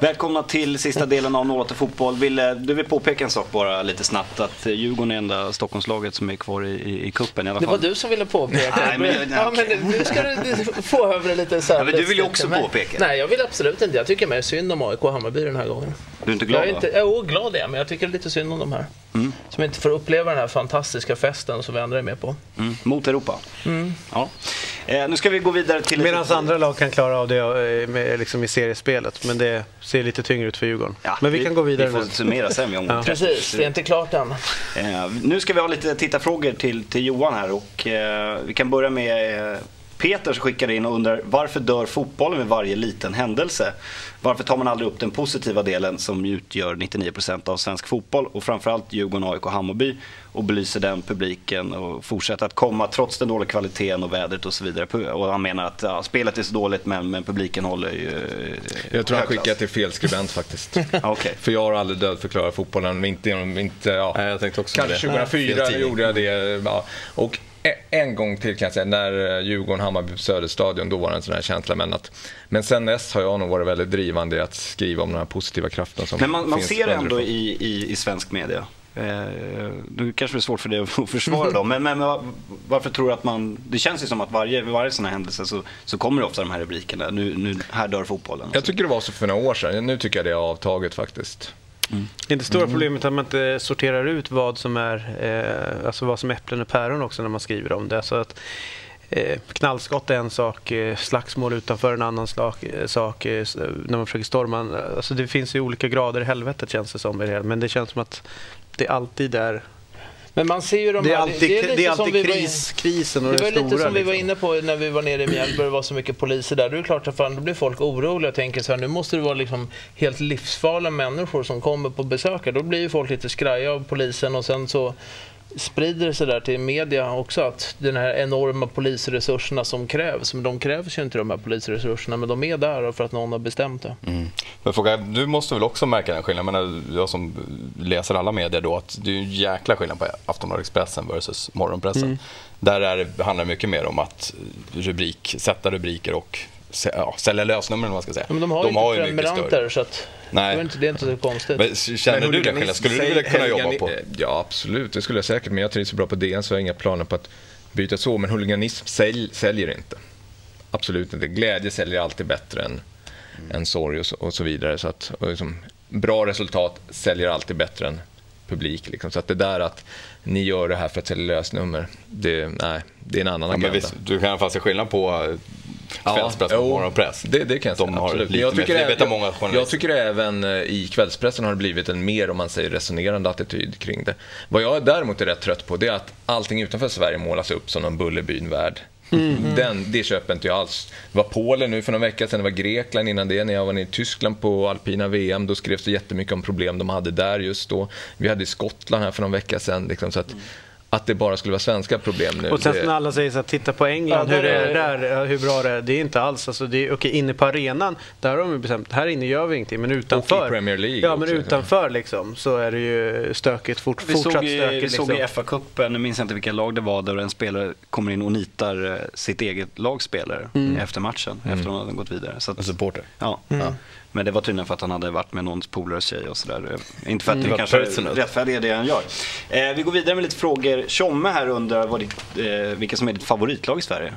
[0.00, 2.16] Välkomna till sista delen av 08 Fotboll.
[2.16, 6.30] Ville, du vill påpeka en sak bara lite snabbt att Djurgården är enda Stockholmslaget som
[6.30, 7.76] är kvar i, i, i kuppen i alla Det fall.
[7.80, 8.74] var du som ville påpeka.
[8.88, 11.94] Nej, men- nej, ja, men nu ska du, få över det lite så Ja, men
[11.94, 12.96] du vill ju också Men- påpeka.
[13.00, 13.96] Nej, jag vill absolut inte.
[13.96, 15.94] Jag tycker mer synd om AIK och Hammarby den här gången.
[16.24, 18.30] Du är inte glad jag är inte, Jo, glad är jag, men jag tycker lite
[18.30, 18.86] synd om de här.
[19.14, 19.32] Mm.
[19.48, 22.34] Som inte får uppleva den här fantastiska festen som vi andra är med på.
[22.58, 22.76] Mm.
[22.82, 23.38] Mot Europa.
[24.12, 24.28] Ja.
[24.90, 26.00] Eh, nu ska vi gå vidare till...
[26.00, 27.36] Medan andra lag kan klara av det
[27.82, 29.24] eh, med, liksom i seriespelet.
[29.26, 30.96] Men det ser lite tyngre ut för Djurgården.
[31.02, 32.06] Ja, men vi, kan gå vidare Vi får nu.
[32.10, 33.02] summera sen vid Ja.
[33.02, 33.06] 30.
[33.06, 34.30] Precis, det är inte klart än.
[34.76, 38.70] Eh, nu ska vi ha lite tittarfrågor till, till Johan här och eh, vi kan
[38.70, 39.58] börja med eh,
[40.00, 43.72] Peter som skickar in och undrar varför dör fotbollen med varje liten händelse?
[44.22, 48.44] Varför tar man aldrig upp den positiva delen som utgör 99% av svensk fotboll och
[48.44, 49.96] framförallt Djurgården, AIK och Hammarby
[50.32, 54.54] och belyser den publiken och fortsätter att komma trots den dåliga kvaliteten och vädret och
[54.54, 55.12] så vidare.
[55.12, 58.96] Och han menar att ja, spelet är så dåligt men, men publiken håller ju eh,
[58.96, 60.76] Jag tror han skickar till fel skribent faktiskt.
[61.02, 61.34] Okej.
[61.40, 64.14] För jag har aldrig dödförklarat fotbollen, inte, inte ja.
[64.16, 65.12] Nej, jag tänkte också Kanske det.
[65.12, 65.88] 2004 Fel tidning.
[65.88, 66.62] gjorde jag det.
[66.64, 66.84] Ja.
[67.14, 67.38] Och
[67.90, 71.16] en gång till kan jag säga, när eh, Djurgården, Hammarby på Söderstadion, då var det
[71.16, 71.74] en sån här känsla.
[71.74, 72.12] Men, att,
[72.48, 75.24] men sen dess har jag nog varit väldigt drivande i att skriva om de här
[75.24, 78.66] positiva krafterna som Men man, man ser det ändå i, i, i svensk media.
[78.94, 79.04] Eh,
[79.96, 82.24] nu kanske det är svårt för dig att försvara dem, men, men var-
[82.68, 83.58] varför tror du att man...
[83.68, 86.42] Det känns ju som att varje, varje sån här händelse så, så kommer det ofta
[86.42, 87.10] de här rubrikerna.
[87.10, 88.48] Nu, nu, här dör fotbollen.
[88.52, 89.86] Jag tycker det var så för några år sedan.
[89.86, 91.54] Nu tycker jag det har avtagit faktiskt.
[91.90, 96.06] Det är inte stora problemet att man inte sorterar ut vad som är, eh, alltså
[96.06, 98.02] vad som är äpplen och päron också när man skriver om det.
[98.02, 98.40] Så att,
[99.10, 103.46] eh, knallskott är en sak, eh, slagsmål utanför en annan sak, eh, sak eh,
[103.84, 104.78] när man försöker storma.
[104.96, 107.16] Alltså det finns ju olika grader i helvetet känns det som.
[107.44, 108.22] Men det känns som att
[108.76, 109.62] det alltid är,
[110.34, 111.22] men man ser ju de det är här...
[111.22, 113.64] alltid, lite det är var krisen och Det det, var stora.
[113.64, 114.26] lite som vi var liksom.
[114.26, 116.68] inne på när vi var nere i Mjällby, det var så mycket poliser där.
[116.70, 119.16] Det är klart att fan, då blir folk oroliga och tänker så här, nu måste
[119.16, 122.54] det vara liksom helt livsfarliga människor som kommer på besök.
[122.54, 124.94] Då blir ju folk lite skraja av polisen och sen så
[125.56, 130.42] sprider det sig där till media också att den här enorma polisresurserna som krävs, men
[130.42, 133.38] de krävs ju inte de här polisresurserna, men de är där för att någon har
[133.38, 133.96] bestämt det.
[134.62, 136.54] Men fråga, du måste väl också märka den skillnaden?
[136.54, 137.32] Jag, menar, jag som
[137.80, 142.18] läser alla medier då, att det är en jäkla skillnad på Aftonbladet Expressen versus morgonpressen.
[142.60, 144.34] Där är handlar det mycket mer om att
[144.72, 146.38] rubrik, sätta rubriker och
[146.92, 148.26] ja, sälja lösnummer eller vad man ska säga.
[148.28, 150.56] Men de har ju inte mycket prenumeranter så att Nej.
[150.56, 151.58] det, är inte, det är inte så konstigt.
[151.58, 152.74] Men känner Men du huliganism skillnaden?
[152.74, 153.90] Skulle du vilja kunna jobba på?
[154.16, 154.92] Ja, absolut.
[154.92, 155.52] Det skulle jag säkert.
[155.52, 157.28] Men jag trivs så bra på DN så jag har inga planer på att
[157.72, 158.18] byta så.
[158.18, 159.96] Men huliganism sälj, säljer inte.
[160.70, 161.28] Absolut inte.
[161.28, 162.80] Glädje säljer alltid bättre än,
[163.50, 164.78] än sorg och så, och så vidare.
[164.78, 165.56] Så att, och liksom,
[165.88, 168.00] bra resultat säljer alltid bättre än
[168.48, 168.88] publik.
[168.88, 169.10] Liksom.
[169.10, 169.84] Så att det där att
[170.22, 173.56] ni gör det här för att sälja lösnummer, det, nej, det är en annan Ja,
[173.56, 173.74] men agenda.
[173.74, 175.36] visst, du kan i alla fall se skillnad på
[176.04, 177.22] kvällspress och jo, morgonpress.
[177.22, 178.30] Det, det kan jag De säga, har absolut.
[178.30, 179.60] lite jag mer- tycker, vet jag många jag, journalister.
[179.60, 183.30] jag tycker även eh, i kvällspressen har det blivit en mer, om man säger resonerande
[183.30, 184.14] attityd kring det.
[184.48, 187.70] Vad jag däremot är rätt trött på det är att allting utanför Sverige målas upp
[187.70, 188.80] som någon Bullerbyn-värld.
[189.56, 190.92] Den, det köper inte jag alls.
[191.12, 193.44] Det var Polen nu för några veckor sedan, det var Grekland innan det.
[193.44, 196.78] När jag var nere i Tyskland på alpina VM, då skrevs det jättemycket om problem
[196.78, 197.88] de hade där just då.
[198.16, 199.86] Vi hade i Skottland här för någon vecka sedan.
[199.88, 200.34] Liksom, så att,
[200.92, 202.50] att det bara skulle vara svenska problem nu.
[202.50, 204.66] Och sen det, när alla säger så att titta på England, Ja, hur det är
[204.66, 205.82] är där, ja, hur bra det är.
[205.82, 208.92] Det är inte alls, alltså det är, okej inne på arenan, där har de bestämt,
[208.92, 210.40] här inne gör vi ingenting, men utanför.
[210.40, 211.34] Och i Premier League Ja, men också.
[211.34, 214.84] utanför liksom, så är det ju stökigt, fort, Vi såg, fortsatt i, stökigt.
[214.84, 215.24] vi såg liksom.
[215.24, 218.32] i FA-cupen, jag minns inte vilka lag det var, där en spelare kommer in och
[218.32, 220.48] nitar eh, sitt eget lags spelare
[220.80, 222.34] efter matchen, efter att de hade gått vidare.
[222.38, 223.02] Så att, En supporter.
[223.18, 223.40] ja.
[224.12, 226.76] Men det var tydligen för att han hade varit med någons polares tjej och sådär.
[227.06, 229.02] Inte för att det var kanske rättfärdigar det han gör.
[229.48, 230.84] Eh, vi går vidare med lite frågor.
[230.88, 234.14] Tjomme här undrar vad ditt, eh, vilka som är ditt favoritlag i Sverige.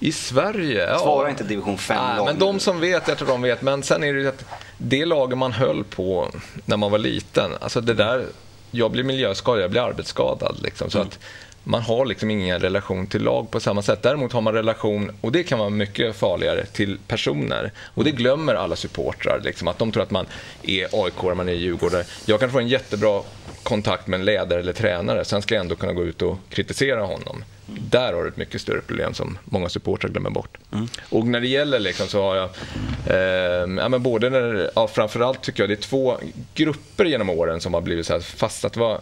[0.00, 0.86] I Sverige?
[0.86, 0.98] Ja.
[0.98, 2.40] Svara inte division 5 Nej, lag men nu.
[2.40, 3.62] de som vet, jag tror de vet.
[3.62, 4.44] Men sen är det ju att
[4.78, 6.28] det laget man höll på
[6.64, 8.26] när man var liten, alltså det där,
[8.70, 10.56] jag blir miljöskadad, jag blir arbetsskadad.
[10.62, 11.18] Liksom, så att
[11.68, 14.02] man har liksom ingen relation till lag på samma sätt.
[14.02, 17.72] Däremot har man relation, och det kan vara mycket farligare, till personer.
[17.94, 20.26] Och det glömmer alla supportrar, liksom, att de tror att man
[20.62, 22.04] är AIK, man är Djurgårdare.
[22.26, 23.22] Jag kan få en jättebra
[23.62, 27.00] kontakt med en ledare eller tränare, sen ska jag ändå kunna gå ut och kritisera
[27.00, 27.44] honom.
[27.66, 30.58] Där har du ett mycket större problem som många supportrar glömmer bort.
[31.08, 32.50] Och när det gäller liksom så har jag,
[33.06, 36.18] eh, ja, men både när, ja, framförallt tycker jag det är två
[36.54, 39.00] grupper genom åren som har blivit så här fast att det var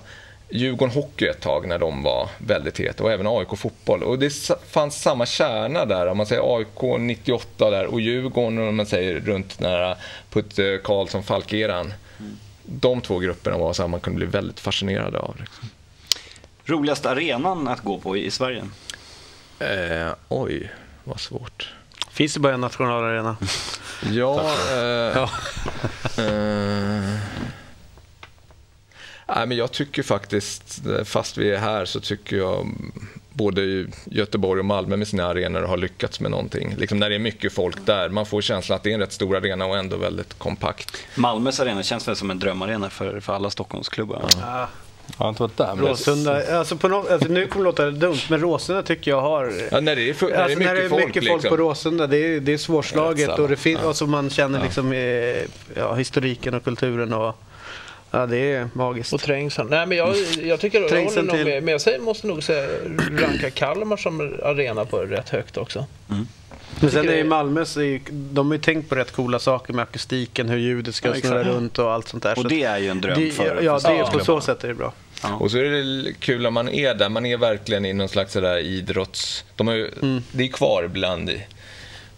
[0.50, 4.02] Djurgården Hockey ett tag när de var väldigt heta och även AIK Fotboll.
[4.02, 8.76] Och det fanns samma kärna där, om man säger AIK 98 där och Djurgården om
[8.76, 9.96] man säger runt nära
[10.31, 11.93] Putte Karlsson Falkeran.
[12.62, 15.37] De två grupperna var så här man kunde bli väldigt fascinerad av.
[15.40, 15.69] Liksom.
[16.64, 18.62] Roligaste arenan att gå på i, i Sverige?
[19.58, 20.70] Eh, oj,
[21.04, 21.72] vad svårt.
[22.10, 23.37] Finns det bara en nationalarena?
[24.12, 24.40] Ja,
[24.70, 25.31] eh, Ja.
[26.22, 27.15] eh,
[29.26, 32.93] nej, men jag tycker faktiskt, eh, fast vi är här, så tycker jag mm,
[33.32, 36.75] både i Göteborg och Malmö med sina arenor har lyckats med någonting.
[36.78, 39.12] Liksom när det är mycket folk där, man får känslan att det är en rätt
[39.12, 40.96] stor arena och ändå väldigt kompakt.
[41.14, 44.23] Malmös arena känns väl som en drömarena för, för alla Stockholmsklubbar.
[44.43, 44.67] Ah,
[45.19, 45.76] Jag har inte varit där.
[45.76, 49.52] Råsunda, alltså på något, alltså nu kommer det låta dumt, men Råsunda tycker jag har...
[49.70, 51.26] Ja, när det är, för, när det är Alltså mycket, när det är folk, mycket
[51.28, 51.56] folk liksom.
[51.56, 53.78] på Råsunda, det är, det är svårslaget Rätt och, det sällan.
[53.81, 54.99] fin- och så man känner liksom eh,
[55.75, 57.38] ja, historiken och kulturen och
[58.20, 59.12] ja, det är magiskt.
[59.12, 59.68] Och trängseln.
[59.70, 61.62] Nej, men jag, jag tycker jag håller nog till- med.
[61.62, 62.68] Men jag säger, måste nog säga,
[63.20, 65.86] ranka Kalmar som arena på rätt högt också.
[66.80, 69.12] Men sen är ju det- Malmö, så är, ju- de har ju tänkt på rätt
[69.12, 72.32] coola saker med akustiken, hur ljudet ska Ja, snurra runt och allt sånt där.
[72.36, 74.64] Och Så det är ju en dröm det, för Ja, det är, på så sätt
[74.64, 74.92] är det bra.
[75.40, 78.32] Och så är det kul om man är där, man är verkligen i någon slags
[78.32, 79.44] sådär idrotts...
[79.56, 80.22] De har ju, Mm.
[80.32, 81.42] Det är kvar ibland i,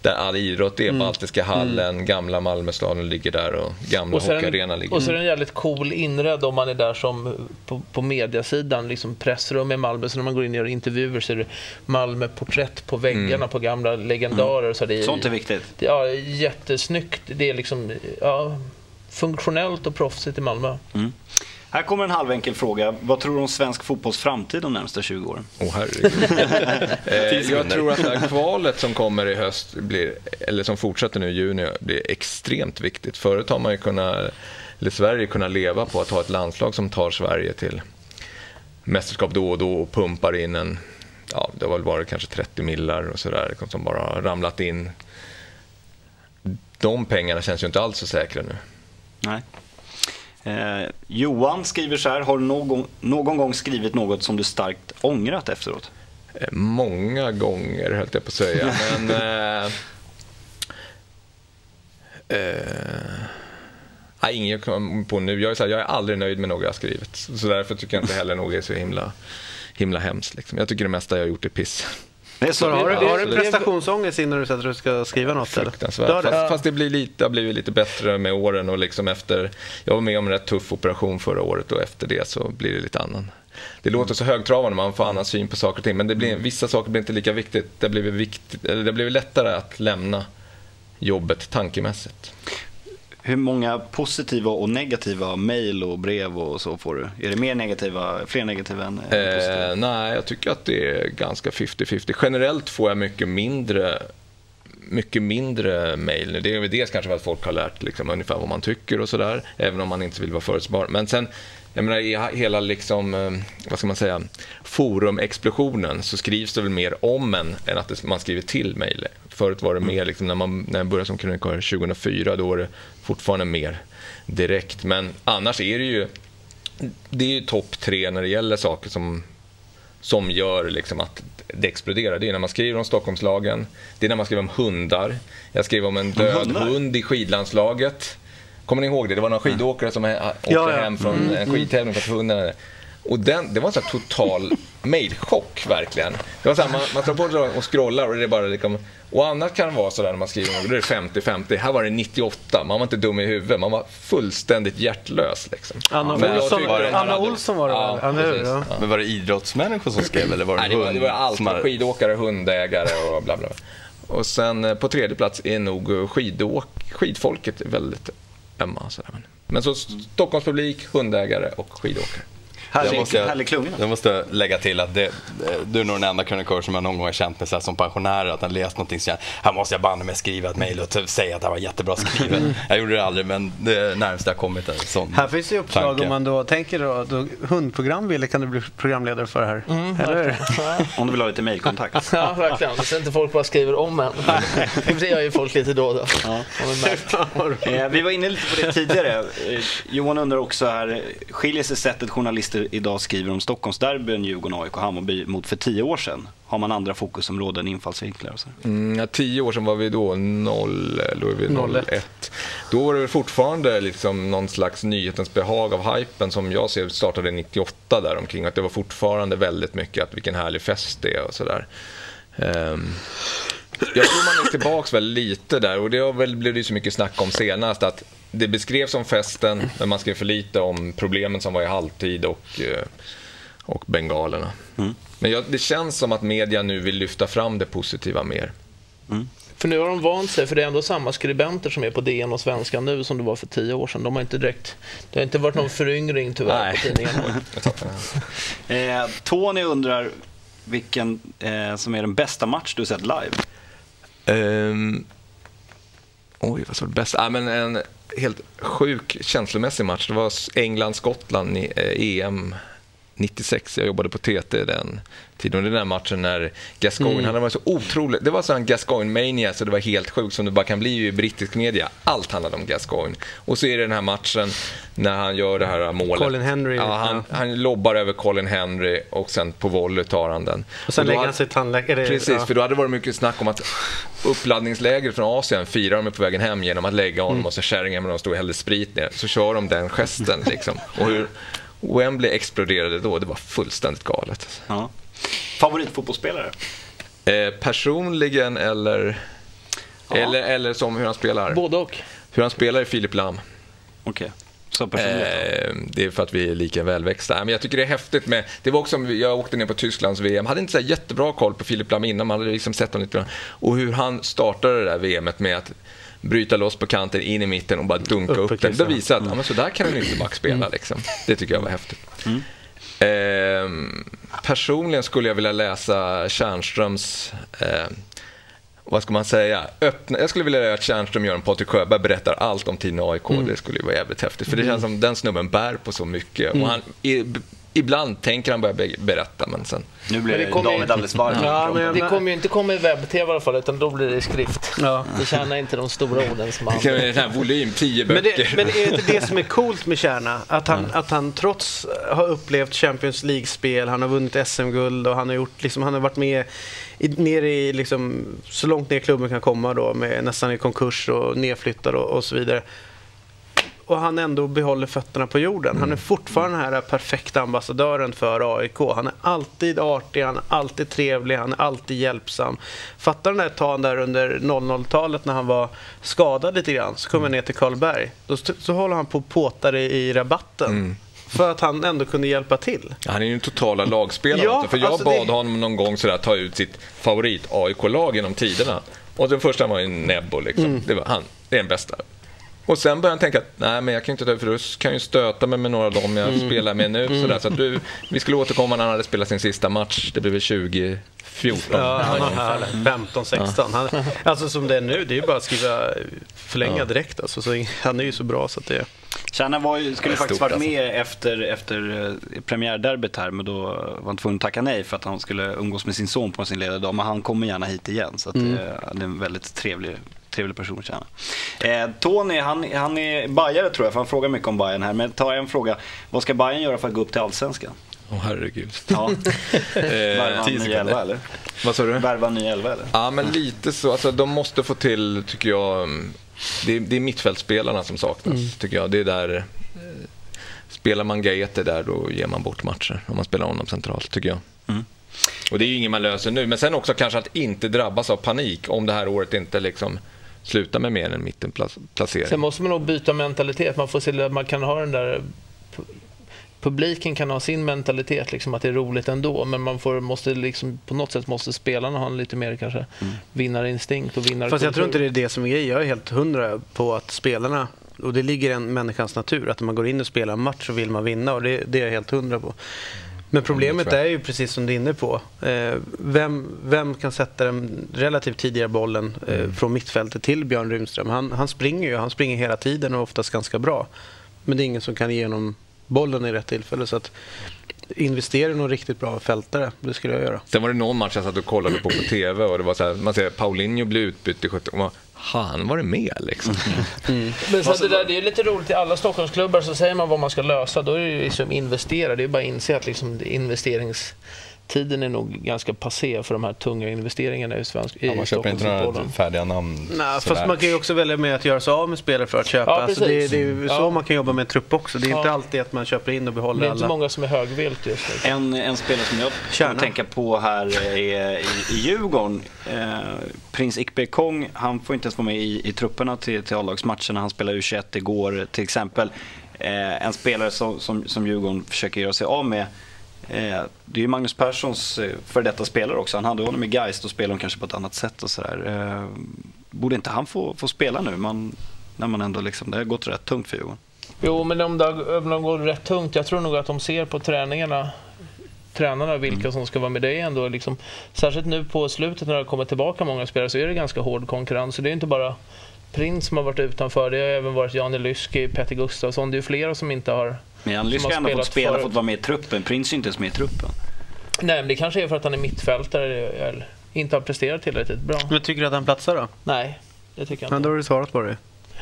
[0.02, 0.92] där all idrott är.
[0.92, 4.14] Baltiska hallen, gamla Malmöstaden ligger där och gamla Mm.
[4.14, 7.48] Och hockeyarenan ligger och så är den jävligt cool inredd om man är där som
[7.66, 10.08] på, på mediasidan, liksom pressrum i Malmö.
[10.08, 11.46] Så när man går in och gör intervjuer så är det
[11.86, 13.48] Malmö-porträtt på väggarna Mm.
[13.48, 14.72] på gamla legendarer.
[14.72, 15.62] Så det är, Sånt är viktigt.
[15.78, 17.22] det- Ja, jättesnyggt.
[17.26, 18.56] Det är liksom ja,
[19.10, 20.76] funktionellt och proffsigt i Malmö.
[21.70, 22.94] Här kommer en halvenkel fråga.
[23.00, 25.46] Vad tror du om svensk fotbolls framtid de närmsta 20 åren?
[25.58, 26.12] Åh herregud.
[27.06, 31.20] eh, jag tror att det här kvalet som kommer i höst, blir, eller som fortsätter
[31.20, 33.16] nu i juni, blir extremt viktigt.
[33.16, 34.30] Förut har man ju kunnat,
[34.80, 37.82] eller Sverige kunnat leva på att ha ett landslag som tar Sverige till
[38.84, 40.78] mästerskap då och då och pumpar in en,
[41.32, 44.90] ja det har väl varit kanske 30 millar och sådär som bara har ramlat in.
[46.78, 48.56] De pengarna känns ju inte alls så säkra nu.
[49.20, 49.42] Nej.
[50.48, 52.20] Eh, Johan skriver så här.
[52.20, 55.90] Har du någon, någon gång skrivit något som du starkt ångrat efteråt?
[56.34, 58.74] Eh, Många gånger, höll jag på att säga.
[58.98, 59.10] Men...
[59.10, 59.72] Eh,
[62.28, 62.62] eh,
[64.22, 65.40] nej, ingen jag kommer på nu.
[65.40, 67.16] Jag är, så här, jag är aldrig nöjd med något jag har skrivit.
[67.16, 69.12] Så därför tycker jag inte heller något är så himla,
[69.74, 70.34] himla hemskt.
[70.34, 70.58] Liksom.
[70.58, 71.86] Jag tycker det mesta jag har gjort är piss.
[72.40, 75.56] Är så, har, du, har du prestationsångest innan du sätter och ska skriva något?
[75.56, 75.64] Eller?
[75.70, 76.08] Fruktansvärt.
[76.08, 76.22] Du det?
[76.22, 78.68] Fast, fast det blir lite, har blivit lite bättre med åren.
[78.68, 79.50] Och liksom efter,
[79.84, 82.72] jag var med om en rätt tuff operation förra året och efter det så blir
[82.72, 83.30] det lite annan.
[83.82, 85.96] Det låter så högtravande, man får annan syn på saker och ting.
[85.96, 87.84] Men det blir, vissa saker blir inte lika viktigt.
[88.64, 90.24] Eller det har blivit lättare att lämna
[90.98, 92.32] jobbet tankemässigt.
[93.28, 97.26] Hur många positiva och negativa mejl och brev och så får du?
[97.26, 99.70] Är det mer negativa, fler negativa än än positiva?
[99.70, 102.14] Eh, nej, jag tycker att det är ganska 50-50.
[102.22, 104.02] Generellt får jag mycket mindre
[104.90, 106.40] mycket mindre mejl nu.
[106.40, 109.00] Det är väl dels kanske för att folk har lärt liksom, ungefär vad man tycker
[109.00, 110.86] och sådär, även om man inte vill vara förutsägbar.
[110.88, 111.28] Men sen,
[111.74, 113.30] jag menar, i hela liksom, eh,
[113.70, 114.22] vad ska man säga,
[114.64, 119.06] forumexplosionen så skrivs det väl mer om en än att man skriver till mejl.
[119.28, 122.56] Förut var det mer, liksom, när, man, när jag började som krönikör 2004, då var
[122.56, 122.68] det
[123.02, 123.78] fortfarande mer
[124.26, 124.84] direkt.
[124.84, 126.08] Men annars är det ju,
[127.10, 129.22] det är ju topp tre när det gäller saker som
[130.00, 132.18] som gör liksom att det exploderar.
[132.18, 133.66] Det är när man skriver om Stockholmslagen,
[133.98, 135.16] det är när man skriver om hundar.
[135.52, 138.18] Jag skrev om en död hund i skidlandslaget.
[138.68, 139.14] Kommer ni ihåg det?
[139.14, 140.76] Det var några skidåkare som åkte Ja, ja.
[140.76, 142.52] hem från en skidtävling för att hunden
[143.04, 146.12] och den, det var en sån här total mejlchock verkligen.
[146.42, 148.78] Det var så här, man, man slår på och scrollar och det är bara liksom,
[149.10, 151.56] och annars kan det vara sådär när man skriver något, då är det 50-50.
[151.56, 155.80] Här var det 98, man var inte dum i huvudet, man var fullständigt hjärtlös liksom.
[155.90, 158.16] Anna, Men Olsson, den här Anna hade- Olsson var det Ja, väl?
[158.16, 158.48] Ja, precis.
[158.48, 158.64] Ja.
[158.80, 161.40] Men var det idrottsmänniskor som skrev eller var det Nej, det var, det var allt.
[161.40, 163.48] har- Skidåkare, hundägare och bla bla.
[164.06, 168.10] Och sen eh, på tredje plats är nog skidåk, skidfolket väldigt
[168.60, 168.90] ömma.
[168.90, 169.10] Sådär.
[169.12, 172.22] Men- Men så Stockholmspublik, hundägare och skidåkare.
[172.72, 173.70] Jag Härlig, måste, härlig klunga.
[173.78, 175.10] jag måste lägga till att det,
[175.64, 177.60] du är nog den enda krönikör som jag någon gång har känt mig så här,
[177.60, 180.56] som pensionär, att han läst någonting så jag, här måste jag banne mig skriva ett
[180.56, 182.42] mejl och säga att det var jättebra skrivet.
[182.68, 185.52] Jag gjorde det aldrig, men det är närmast jag har kommit en sån Här finns
[185.52, 186.02] ju uppslag tanke.
[186.02, 189.64] om man då tänker då, då hundprogram Wille kan du bli programledare för här.
[189.68, 190.36] Mm, Eller?
[190.98, 192.12] Om du vill ha lite mejlkontakt.
[192.12, 192.76] Ja, verkligen.
[192.76, 194.12] Så inte folk bara skriver om en.
[194.98, 196.04] Det gör ju folk lite då och då.
[196.60, 197.66] Vi märkt.
[197.66, 199.18] Eh, vi var inne lite på det tidigare.
[199.18, 199.60] Eh,
[199.90, 204.82] Johan undrar också här, skiljer sig sättet journalister idag skriver om Stockholmsderbyn, Djurgården, AIK och
[204.82, 206.28] Hammarby mot för tio år sedan?
[206.46, 208.48] Har man andra fokusområden, infallsvinklar och så?
[208.64, 211.88] Mm, ja, tio år sedan var vi då noll, eh, då är vi 01.
[211.88, 212.32] 01.
[212.70, 217.30] Då var det fortfarande liksom någon slags nyhetens behag av hypen som jag ser startade
[217.30, 218.44] 98 där omkring.
[218.44, 221.66] Att det var fortfarande väldigt mycket att vilken härlig fest det är och sådär.
[222.36, 222.94] Ehm,
[223.80, 226.94] jag tror man är tillbaks väl lite där och det har väl blivit så mycket
[226.94, 231.40] snack om senast att det beskrevs som festen men man skrev för lite om problemen
[231.40, 232.84] som var i halvtid och, eh,
[233.64, 234.52] och bengalerna.
[235.18, 238.52] Men jag, det känns som att media nu vill lyfta fram det positiva mer.
[239.56, 242.00] För nu har de vant sig, för det är ändå samma skribenter som är på
[242.00, 244.02] DN och Svenska nu som det var för tio år sedan.
[244.02, 244.76] De har inte direkt,
[245.10, 246.76] det har inte varit någon föryngring tyvärr Nej.
[246.76, 247.14] på tidningen.
[248.68, 250.10] Eh, Tony undrar
[250.64, 253.30] vilken eh, som är den bästa match du sett live?
[254.28, 255.04] Um,
[256.38, 257.26] oj, vad var det bästa?
[257.26, 257.82] Ah, men en
[258.16, 260.08] helt sjuk känslomässig match.
[260.08, 262.54] Det var England-Skottland i eh, EM
[263.14, 263.78] 96.
[263.78, 265.00] Jag jobbade på TT den
[265.44, 268.24] och det är den här matchen när Gascoigne, han var så otroligt...
[268.24, 271.12] Det var sån Gascoigne-mania så det var helt sjukt som det bara kan bli i
[271.12, 271.88] brittisk media.
[272.04, 273.16] Allt handlade om Gascoigne.
[273.34, 274.50] Och så är det den här matchen
[274.94, 276.24] när han gör det här målet.
[276.24, 277.36] Colin Henry, Ja, han, ja.
[277.36, 280.64] han lobbar över Colin Henry och sen på volley tar han den.
[280.86, 282.06] Och sen då lägger han sig tandläkare.
[282.06, 282.46] Precis, ja.
[282.46, 283.60] för då hade det varit mycket snack om att
[284.24, 288.02] uppladdningslägret från Asien firar de på vägen hem genom att lägga honom och så kärringen
[288.02, 289.08] med de stod och hällde sprit ner.
[289.12, 290.80] Så kör de den gesten liksom.
[290.98, 291.26] Och hur
[291.80, 294.62] Wembley exploderade då, det var fullständigt galet.
[294.66, 294.90] Ja.
[295.58, 296.50] Favoritfotbollsspelare?
[297.24, 299.18] Eh, personligen eller,
[300.14, 301.54] eller, eller som hur han spelar?
[301.54, 301.96] Både och.
[302.32, 303.40] Hur han spelar är Filip Lam.
[304.04, 304.32] Okej,
[304.70, 305.26] så personligt.
[305.26, 307.38] Eh, det är för att vi är lika välväxta.
[307.38, 308.44] Men jag tycker det är häftigt med...
[308.62, 311.64] Det var också, jag åkte ner på Tysklands VM, hade inte så jättebra koll på
[311.64, 313.26] Filip Lam innan, man hade liksom sett honom lite grann.
[313.34, 315.72] Och hur han startade det där VMet med att
[316.20, 318.76] bryta loss på kanten, in i mitten och bara dunka Upp upp, den.
[318.76, 320.68] Det visar att ja, men så där kan en ytterback spela.
[320.68, 321.00] Liksom.
[321.26, 322.00] Det tycker jag var häftigt.
[322.98, 324.04] Ehm,
[324.42, 327.86] personligen skulle jag vilja läsa Tjärnströms eh,
[328.90, 332.32] vad ska man säga, öppna, jag skulle vilja att Tjärnström gör en Patrik Sjöberg berättar
[332.32, 333.22] allt om tiden AIK.
[333.46, 334.48] Det skulle ju vara jävligt häftigt.
[334.48, 336.52] För det känns som den snubben bär på så mycket.
[336.52, 336.82] Och han,
[337.78, 339.82] ibland tänker han börja be- berätta, men sen...
[340.10, 341.36] nu blir Men det det David ju- alldeles varm.
[341.44, 344.06] Ja, men- Det kommer ju inte komma i webb-tv i alla fall, utan då blir
[344.10, 344.72] det i skrift.
[344.80, 345.04] Ja.
[345.18, 346.80] Det tjänar inte de stora orden som Det han...
[346.80, 348.36] kan vara en sån här volym, tio Men, böcker.
[348.36, 350.40] det, men är det inte det som är coolt med Kärna?
[350.46, 355.16] Att han, att han trots att ha upplevt Champions League-spel, han har vunnit SM-guld och
[355.16, 356.44] han har, gjort, liksom, han har varit med
[356.98, 361.08] i, nere i, liksom, så långt ner klubben kan komma då, med nästan i konkurs
[361.08, 362.62] och nedflyttad och, och så vidare.
[363.88, 365.76] Och han ändå behåller fötterna på jorden.
[365.80, 368.78] Han är fortfarande den här perfekta ambassadören för AIK.
[368.94, 372.56] Han är alltid artig, han är alltid trevlig, han är alltid hjälpsam.
[372.98, 375.68] Fattar den där tagen där under 00-talet när han var
[376.02, 378.10] skadad lite grann, så kom jag ner till Karlberg.
[378.26, 380.96] Då så håller han på och påtar i, i rabatten.
[381.28, 382.94] För att han ändå kunde hjälpa till.
[383.06, 384.44] Han är ju den totala lagspelaren.
[384.44, 388.16] Ja, för jag alltså bad det- honom någon gång sådär, ta ut sitt favorit AIK-lag
[388.16, 388.80] genom tiderna.
[389.16, 390.40] Och den första var ju Nebbo.
[390.40, 390.64] Liksom.
[390.64, 390.82] Mm.
[390.86, 391.22] Det var han.
[391.48, 391.96] Det är den bästa.
[392.68, 394.58] Och sen började han tänka att nej, men jag kan inte ta ut för då
[394.78, 396.46] kan ju stöta mig med några av dem jag Mm.
[396.48, 397.06] spelar med nu.
[397.22, 397.38] Sådär.
[397.38, 400.10] Så att du, vi skulle återkomma när han hade spelat sin sista match.
[400.14, 401.60] Det blev väl 2014.
[401.72, 403.72] Ja, han har 15-16.
[403.72, 403.88] Han,
[404.22, 405.80] alltså som det är nu, det är ju bara att skriva
[406.34, 407.20] förlänga direkt.
[407.20, 408.84] Alltså, så han är ju så bra så att det...
[409.32, 413.62] Tjärna var ju, skulle Det faktiskt varit med efter, efter eh, premiärderbyt här, men då
[413.62, 416.44] var han tvungen att tacka nej för att han skulle umgås med sin son på
[416.44, 416.94] sin lediga dag.
[416.94, 418.58] Men han kommer gärna hit igen, så att, Mm.
[418.58, 419.96] eh, han är en väldigt trevlig,
[420.30, 421.06] trevlig person, Tjärna.
[421.60, 424.92] Eh, Tony, han, han är bajare tror jag, för han frågar mycket om Bayern här.
[424.92, 425.76] Men ta en fråga,
[426.10, 427.72] vad ska Bayern göra för att gå upp till Allsvenskan?
[428.10, 428.70] Åh herregud.
[428.88, 429.10] Ja.
[429.74, 431.18] Eh, Värva en ny elva eller?
[431.64, 431.92] Vad sa du?
[431.92, 432.86] Värva en ny elva eller?
[432.92, 433.92] Ja, men lite så.
[433.92, 436.12] Alltså, de måste få till, tycker jag, mm,
[436.66, 438.90] det är, det är mittfältspelarna som saknas, tycker jag.
[438.90, 439.42] Det är där, eh,
[440.68, 443.04] spelar man Gaete där, då ger man bort matcher.
[443.06, 444.38] Om man spelar honom centralt, tycker jag.
[444.66, 444.84] Mm.
[445.50, 446.46] Och det är ju inget man löser nu.
[446.46, 449.98] Men sen också kanske att inte drabbas av panik om det här året inte liksom
[450.48, 452.26] slutar med mer än en mittenplacering.
[452.28, 453.76] Sen måste man nog byta mentalitet.
[453.76, 455.20] Man får se att man kan ha den där...
[455.76, 455.84] pu-
[456.60, 459.44] Publiken kan ha sin mentalitet, liksom att det är roligt ändå.
[459.44, 462.86] Men man får, måste liksom, på något sätt måste spelarna ha en lite mer kanske
[463.32, 464.50] vinnarinstinkt och vinnarkultur.
[464.50, 465.68] Fast jag tror inte det är det som är grejen.
[465.68, 467.68] Jag är helt hundra på att spelarna,
[468.02, 470.40] och det ligger i en människans natur, att när man går in och spelar en
[470.40, 472.54] match så vill man vinna och det, det är jag helt hundra på.
[473.30, 475.20] Men problemet är ju precis som du är inne på.
[475.42, 481.08] Eh, vem, vem kan sätta den relativt tidigare bollen eh, från mittfältet till Björn Rymström?
[481.08, 483.86] Han, han springer ju, han springer hela tiden och oftast ganska bra.
[484.44, 485.54] Men det är ingen som kan ge honom
[485.86, 486.86] bollen i rätt tillfälle.
[486.86, 487.10] Så att
[487.88, 490.40] investera i någon riktigt bra fältare, det skulle jag göra.
[490.44, 492.74] Sen var det någon match jag satt och kollade på på TV och det var
[492.74, 494.90] så här, man ser Paulinho bli utbytt i 17
[495.32, 496.54] man, han var det med liksom.
[497.52, 500.20] Men så det, där, det är lite roligt, i alla Stockholmsklubbar så säger man vad
[500.20, 500.82] man ska lösa.
[500.82, 502.16] Då är det ju liksom investera.
[502.16, 503.20] Det är bara att inse att liksom
[504.68, 508.26] investeringstiden är nog ganska passé för de här tunga investeringarna i, svensk, i Ja, man
[508.26, 509.88] köper inte några färdiga namn.
[509.96, 512.40] Nej, fast man kan ju också välja med att göra sig av med spelare för
[512.40, 512.70] att köpa.
[512.70, 513.30] Ja, alltså det, precis.
[513.30, 513.90] det är ju så Ja.
[513.90, 514.98] man kan jobba med en trupp också.
[514.98, 515.16] Det är Ja.
[515.18, 516.88] inte alltid att man köper in och Det behåller är inte alla.
[516.88, 518.30] många som är högvilt just nu.
[518.30, 519.70] En, en spelare som jag Kärna.
[519.74, 521.38] kan tänka på här är i,
[521.72, 522.42] i Djurgården.
[522.70, 522.98] Eh,
[523.52, 527.20] Prins Ikbe Kong, han får inte ens vara med i, i trupperna till, till A-lagsmatcherna.
[527.20, 529.10] Han spelade U21 igår till exempel.
[529.58, 532.66] Eh, en spelare som, som, som Djurgården försöker göra sig av med
[533.84, 536.16] det är ju Magnus Perssons eh, för detta spelare också.
[536.16, 538.62] Han hade honom i Geist och spelade kanske på ett annat sätt och sådär.
[538.66, 539.24] Eh,
[539.70, 541.16] borde inte han få, få spela nu?
[541.16, 541.56] Man,
[541.96, 543.78] när man ändå liksom, det har gått rätt tungt för Djurgården.
[544.20, 546.14] Jo, men om de går rätt tungt.
[546.14, 547.90] Jag tror nog att de ser på träningarna
[548.78, 549.52] tränarna vilka mm.
[549.52, 550.02] som ska vara med.
[550.02, 550.76] Det är ändå liksom,
[551.12, 554.26] särskilt nu på slutet när det kommer tillbaka många spelare så är det ganska hård
[554.26, 554.74] konkurrens.
[554.74, 555.34] Så det är inte bara
[555.92, 557.10] Prins som har varit utanför.
[557.10, 559.30] Det har även varit Jan Lyski, Petter Gustafsson.
[559.30, 561.82] Det är flera som inte har Men Jan Lyski har ändå fått spela, för...
[561.82, 562.62] fått vara med i truppen.
[562.62, 563.68] Prins är inte ens med i truppen.
[564.42, 568.00] Nej, men det kanske är för att han är mittfältare eller inte har presterat tillräckligt
[568.00, 568.18] bra.
[568.30, 569.28] Men tycker du att han platsar då?
[569.44, 569.78] Nej,
[570.14, 570.54] det tycker jag inte.
[570.54, 571.36] Men då har du svarat på det.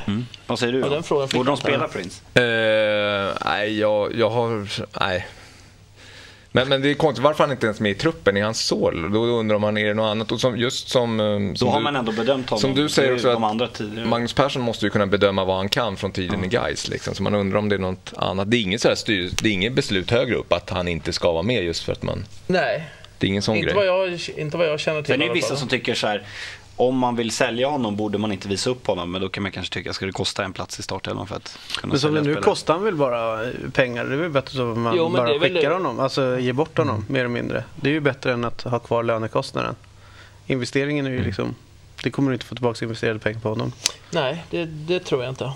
[0.06, 0.26] Mm.
[0.46, 0.78] Vad säger du?
[0.78, 2.22] Ja, Borde de spela Prince?
[2.40, 4.68] Uh, nej, jag, jag har...
[5.00, 5.26] Nej.
[6.56, 8.36] Men, men det är konstigt, varför han inte ens med i truppen?
[8.36, 8.90] Är han så?
[8.90, 10.32] Då undrar man, är det något annat?
[10.32, 12.60] Och som, just som, eh, som Då har du, man ändå bedömt honom.
[12.60, 13.68] Som du säger också, att andra
[14.04, 16.44] Magnus Persson måste ju kunna bedöma vad han kan från tiden mm.
[16.44, 16.88] i Gais.
[16.88, 17.14] Liksom.
[17.14, 18.50] Så man undrar om det är något annat.
[18.50, 21.32] Det är inget, så styr, det är inget beslut högre upp att han inte ska
[21.32, 22.25] vara med just för att man...
[22.46, 22.84] Nej.
[23.18, 23.76] Det är ingen sån inte grej.
[23.76, 25.14] Vad jag, inte vad jag känner till.
[25.14, 26.22] Sen är det vissa som tycker så här,
[26.76, 29.11] om man vill sälja honom borde man inte visa upp honom.
[29.11, 31.59] Men då kan man kanske tycka, ska det kosta en plats i startelvan för att
[31.76, 32.42] kunna Men som det nu spelare?
[32.42, 34.04] kostar han väl bara pengar?
[34.04, 35.73] Det är väl bättre så att man jo, bara skickar väl...
[35.73, 37.06] honom, alltså ger bort honom mm.
[37.09, 37.64] mer eller mindre.
[37.76, 39.75] Det är ju bättre än att ha kvar lönekostnaden.
[40.47, 41.54] Investeringen är ju liksom,
[42.02, 43.73] det kommer du inte få tillbaka investerade pengar på honom.
[44.11, 45.52] Nej, det, det tror jag inte.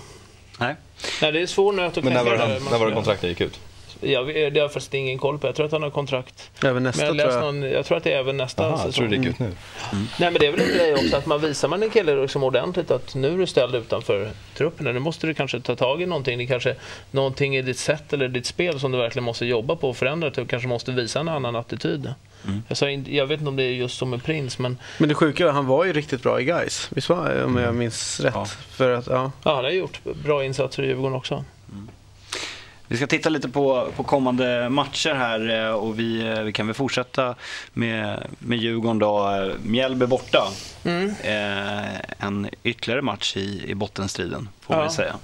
[0.59, 0.75] Nej.
[1.21, 3.41] Nej, det är svårt nu att Men när var, det, när var det kontraktet gick
[3.41, 3.59] ut?
[4.01, 5.47] Jag, det har jag faktiskt ingen koll på.
[5.47, 6.51] Jag tror att han har kontrakt.
[6.63, 7.55] Även nästa men jag, tror jag.
[7.55, 8.87] Någon, jag tror att det är även nästa Aha, säsong.
[8.87, 9.45] Jag tror det gick ut nu.
[9.45, 10.07] Mm.
[10.19, 12.43] Nej men det är väl en grej också att man visar man en kille liksom
[12.43, 14.85] ordentligt att nu är du ställd utanför truppen.
[14.85, 16.37] Nu måste du kanske ta tag i någonting.
[16.37, 16.75] Det kanske
[17.11, 20.29] någonting i ditt sätt eller ditt spel som du verkligen måste jobba på och förändra.
[20.29, 22.13] Du kanske måste visa en annan attityd.
[22.45, 22.63] Mm.
[22.67, 24.77] Jag, sa, jag vet inte om det är just som med Prins men...
[24.97, 26.89] Men det sjuka är han var ju riktigt bra i guys.
[26.91, 28.33] Visst var om jag minns rätt?
[28.35, 28.45] Ja.
[28.69, 29.31] För att, ja.
[29.43, 31.45] ja, han har gjort bra insatser i Djurgården också.
[32.91, 36.67] Vi ska titta lite på, på kommande matcher här eh, och vi, eh, vi kan
[36.67, 37.35] väl fortsätta
[37.73, 39.51] med, med Djurgården då.
[39.63, 40.47] Mjällby borta.
[40.83, 41.09] Mm.
[41.23, 44.81] Eh, en ytterligare match i, i bottenstriden får ja.
[44.81, 45.15] man säga.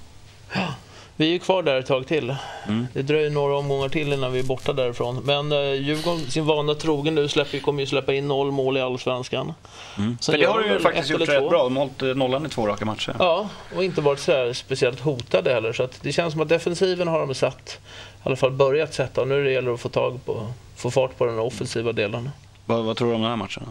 [0.53, 0.73] Ja.
[1.19, 2.35] Vi är kvar där ett tag till.
[2.67, 2.87] Mm.
[2.93, 5.21] Det dröjer några omgångar till innan vi är borta därifrån.
[5.23, 8.81] Men uh, Djurgården, sin vana trogen nu, släpper, kommer ju släppa in noll mål i
[8.81, 9.53] Allsvenskan.
[9.97, 10.17] Mm.
[10.17, 11.63] För det har du ju faktiskt gjort rätt bra.
[11.63, 13.15] De har hållit eh, nollan i två raka matcher.
[13.19, 15.73] Ja, och inte varit så speciellt hotade heller.
[15.73, 17.79] Så det känns som att defensiven har de satt,
[18.23, 19.21] i alla fall börjat sätta.
[19.21, 22.29] Och nu det gäller det att få, tag på, få fart på den offensiva delen.
[22.65, 23.63] Vad, vad tror du om den här matchen?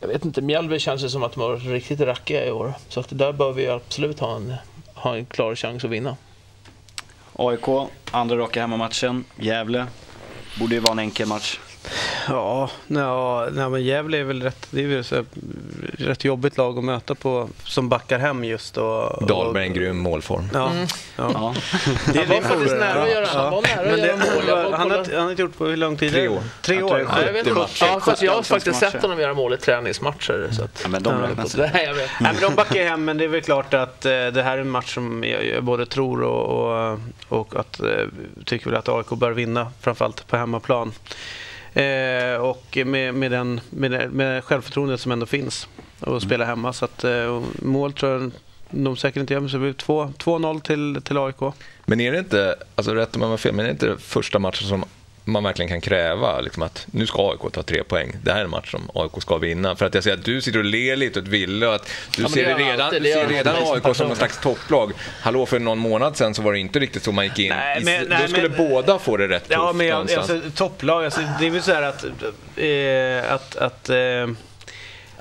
[0.00, 2.74] Jag vet inte, Mjällby känns det som att de har riktigt rackiga i år.
[2.88, 4.54] Så att där bör vi absolut ha en,
[4.94, 6.16] ha en klar chans att vinna.
[7.40, 9.24] AIK, andra raka hemmamatchen.
[9.36, 9.86] Gävle,
[10.58, 11.58] borde ju vara en enkel match.
[12.30, 15.24] Ja, ja nej, men Gävle är väl rätt, det är väl så,
[15.98, 18.76] rätt jobbigt lag att möta på som backar hem just.
[18.76, 20.48] Och, Dahlberg en grym målform.
[20.52, 20.86] Ja, mm.
[21.16, 21.30] ja.
[21.34, 21.54] ja.
[22.12, 24.72] Det är han var faktiskt nära att göra, han var nära att göra mål.
[24.74, 26.12] Han har, han har gjort på hur lång tid?
[26.12, 26.42] Tre år.
[26.62, 27.00] Tre år?
[27.00, 27.60] Ja, jag, vet inte.
[27.80, 30.48] Ja, fast jag har faktiskt sett honom göra mål i träningsmatcher.
[30.52, 32.10] Så att, ja, men de räknas ja, jag vet.
[32.20, 34.60] Nej, men de backar hem, men det är väl klart att eh, det här är
[34.60, 37.86] en match som jag, jag både tror och, och, och att, eh,
[38.44, 40.92] tycker väl att AIK bör vinna, framförallt på hemmaplan.
[41.74, 45.68] Eh, och med, med, den, med, med självförtroendet som ändå finns
[46.00, 46.20] och mm.
[46.20, 46.72] spela hemma.
[46.72, 48.30] Så att, eh, mål tror jag
[48.70, 51.54] de säkert inte gör, men så blir 2-0 till, till AIK.
[51.86, 54.38] Men är det inte, alltså rätt om jag har fel, men är det inte första
[54.38, 54.84] matchen som
[55.30, 58.16] man verkligen kan kräva liksom att nu ska AIK ta tre poäng.
[58.22, 59.76] Det här är en match som AIK ska vinna.
[59.76, 62.22] För att jag ser att du sitter och ler lite åt Ville och att du
[62.22, 64.92] ja, ser, det redan, alltid, du ser redan AIK som någon slags topplag.
[65.20, 67.48] Hallå, för någon månad sen så var det inte riktigt så man gick in.
[67.48, 71.04] Nej, men, Då nej, skulle men, båda få det rätt ja, tufft men, alltså, Topplag,
[71.04, 72.04] alltså, det är väl så här att,
[72.56, 73.96] eh, att, att eh,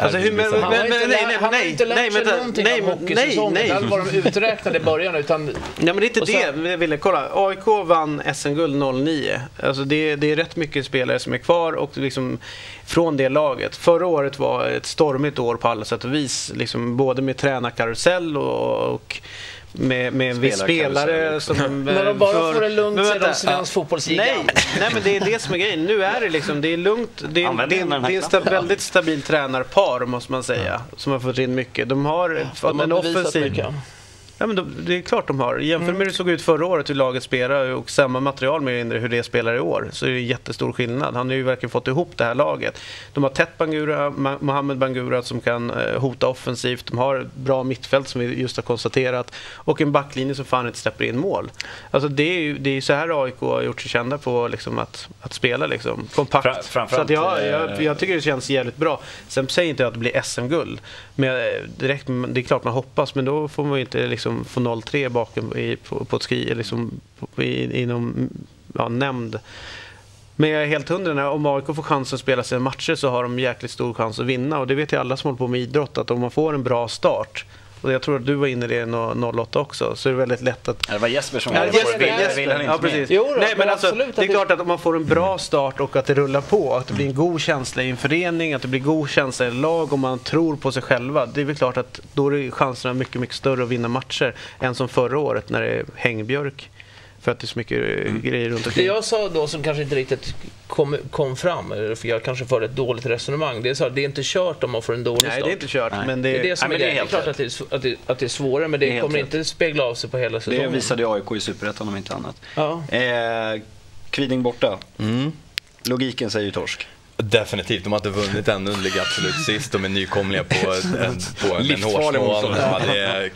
[0.01, 2.81] Alltså, hur, men, men, men, nej, nej, han har inte lärt nej, sig någonting nej,
[2.81, 3.53] om hockeysäsongen.
[3.53, 3.89] Nej, nej.
[3.89, 5.15] var de uträknade i början.
[5.15, 6.69] Utan, nej, men det är inte sen, det.
[6.69, 7.29] Jag ville kolla.
[7.33, 9.41] AIK vann SM-guld 09.
[9.63, 12.39] Alltså det, det är rätt mycket spelare som är kvar och liksom
[12.85, 13.75] från det laget.
[13.75, 16.51] Förra året var ett stormigt år på alla sätt och vis.
[16.55, 19.21] Liksom både med tränarkarusell och, och
[19.71, 21.85] med, med en viss spelare som...
[21.85, 24.23] När de bara för, får det lugnt så är de svensk fotbollsliga.
[24.23, 24.45] Nej,
[24.79, 25.85] nej, men det är det som är grejen.
[25.85, 27.23] Nu är det liksom, det är lugnt.
[27.29, 30.81] Det är, det är, det är en sta, väldigt stabil tränarpar måste man säga.
[30.97, 31.89] Som har fått in mycket.
[31.89, 33.63] De har fått de en offensiv...
[34.39, 35.57] Ja, men de, det är klart de har.
[35.57, 38.71] Jämför med hur det såg ut förra året, hur laget spelar och samma material mer
[38.71, 41.15] eller mindre hur det spelar i år, så är det jättestor skillnad.
[41.15, 42.81] Han har ju verkligen fått ihop det här laget.
[43.13, 46.87] De har tätt Bangura, Mohamed Bangura som kan eh, hota offensivt.
[46.87, 50.79] De har bra mittfält som vi just har konstaterat och en backlinje som fan inte
[50.79, 51.51] släpper in mål.
[51.91, 54.79] Alltså det är ju det är så här AIK har gjort sig kända på liksom
[54.79, 56.65] att, att spela liksom, kompakt.
[56.65, 59.01] Fra, så att jag, jag, eh, jag, tycker det känns jävligt bra.
[59.27, 60.81] Sen säger inte jag att det blir SM-guld.
[61.15, 64.28] Men eh, direkt, det är klart man hoppas, men då får man ju inte liksom
[64.37, 66.91] liksom få 0-3 bakom i, på, på ett skri, liksom,
[67.37, 68.29] i, inom
[68.73, 69.39] ja, nämnd
[70.35, 73.23] Men jag är helt hundra, om AIK får chansen att spela sina matcher så har
[73.23, 74.59] de jäkligt stor chans att vinna.
[74.59, 76.63] Och det vet ju alla som håller på med idrott, att om man får en
[76.63, 77.45] bra start
[77.81, 80.19] och jag tror att du var inne i det nå- 08 också, så är det
[80.19, 81.95] väldigt lätt att Ja, Det var Jesper som Ja, var Jesper, först.
[82.01, 82.41] Ville- Jesper.
[82.41, 83.09] ville han inte Ja, precis.
[83.09, 84.95] Jo då, Nej, men men alltså, absolut det är det- klart att om man får
[84.95, 87.89] en bra start och att det rullar på, att det blir en god känsla i
[87.89, 90.81] en förening, att det blir god känsla i ett lag och man tror på sig
[90.81, 91.25] själva.
[91.25, 94.75] Det är väl klart att då är chanserna mycket, mycket större att vinna matcher än
[94.75, 96.69] som förra året när det är hängbjörk.
[97.21, 98.85] För att det är så mycket eh, grejer runt Det omkring.
[98.85, 100.35] jag sa då som kanske inte riktigt
[100.67, 103.95] kom, kom fram, eller för jag kanske förde ett dåligt resonemang, det är så att
[103.95, 105.43] det är inte kört om man får en dålig Nej, start.
[105.45, 105.91] det är inte kört.
[105.91, 106.07] Nej.
[106.07, 107.01] Men Det det, är det som Nej, är det är.
[107.01, 109.17] Det klart att det är, att det, att det är svårare, men det, Det kommer
[109.17, 109.25] rätt.
[109.25, 110.71] inte spegla av sig på hela Det säsongen.
[110.73, 112.41] visade ju AIK i Superettan om inte annat.
[112.55, 112.83] Ja.
[112.91, 113.61] Eh,
[114.09, 114.77] Kviding borta.
[115.83, 116.87] Logiken säger ju torsk.
[117.23, 119.71] Definitivt, de har inte vunnit ännu, de ligger absolut sist.
[119.71, 122.57] De är nykomlingar på, en, på en, en motståndare.
[122.57, 123.31] Ja, det är,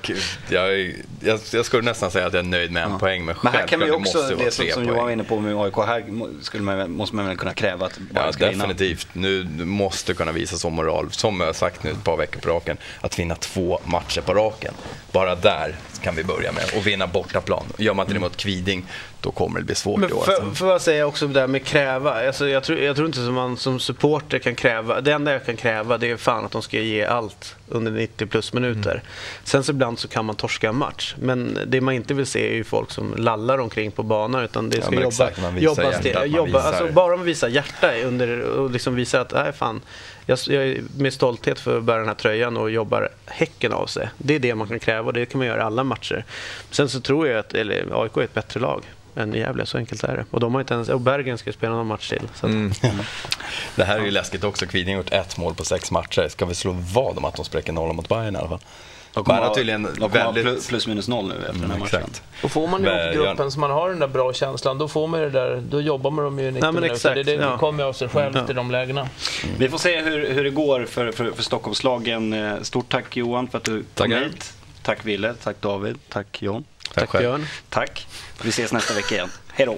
[0.49, 3.53] jag, jag, jag skulle nästan säga att jag är nöjd med en poäng, men, Men
[3.53, 4.83] här kan man ju också, måste vara det som.
[4.85, 6.03] Johan var inne på med AIK, här
[6.41, 8.67] skulle man, måste man väl kunna kräva att bara Ja, ska vinna.
[8.67, 9.07] definitivt.
[9.13, 12.39] Nu du måste kunna visa som moral, som jag har sagt nu ett par veckor
[12.39, 14.73] på raken, att vinna två matcher på raken.
[15.11, 17.63] Bara där kan vi börja med och vinna bortaplan.
[17.77, 18.85] Gör man inte det mot Kviding,
[19.21, 20.23] då kommer det bli svårt Men i år.
[20.23, 20.51] för, alltså.
[20.55, 22.27] för att säga också det där med kräva.
[22.27, 25.01] Alltså jag, tror, jag tror inte som man som supporter kan kräva.
[25.01, 28.25] Det enda jag kan kräva det är fan att de ska ge allt under 90
[28.27, 28.91] plus minuter.
[28.91, 29.03] Mm.
[29.43, 31.15] Sen så ibland så kan man torska en match.
[31.19, 34.43] Men det man inte vill se är ju folk som lallar omkring på banan.
[34.43, 36.87] Utan det Ja, ska men jobba, exakt, man visar jobba, hjärtat, man jobba visar- alltså
[36.93, 39.81] bara man visar hjärta under, och liksom visar att nej, fan,
[40.25, 43.85] jag, jag är med stolthet för att bära den här tröjan och jobbar häcken av
[43.85, 44.09] sig.
[44.17, 46.25] Det är det man kan kräva och det kan man göra i alla matcher.
[46.71, 48.83] Sen så tror jag att eller, AIK är ett bättre lag
[49.15, 50.25] än Gävle, så enkelt är det.
[50.31, 52.27] Och de har inte ens, och Bergen ska spela någon match till.
[52.33, 52.71] Så att, Mm.
[53.75, 54.65] Det här är ju läskigt också.
[54.65, 56.27] Kviding har gjort ett mål på sex matcher.
[56.27, 58.59] Ska vi slå vad om att de spräcker nollan mot Bayern i alla fall?
[59.13, 61.33] De kommer Man har ha- tydligen de kommer ha väldigt- plus, plus minus noll nu
[61.33, 61.99] efter den här Mm, matchen.
[61.99, 62.21] exakt.
[62.43, 65.19] Och får man ihop gruppen så man har den där bra känslan, då får man
[65.19, 66.93] det där, då jobbar man dem ju i 90 men minuter.
[66.95, 67.57] exakt, det, det ja.
[67.57, 68.45] kommer av sig självt Ja.
[68.49, 69.07] i de lägena.
[69.57, 72.33] Vi får se hur, hur det går för, för, för Stockholmslagen.
[72.33, 74.19] Eh, Stort tack Johan för att du kom Tackar.
[74.23, 74.53] hit.
[74.83, 76.63] Tack Ville, tack David, tack John.
[76.93, 77.21] Tack tack.
[77.21, 77.45] Björn.
[77.69, 78.07] Tack.
[78.41, 79.29] Vi ses nästa vecka igen.
[79.53, 79.77] Hej då.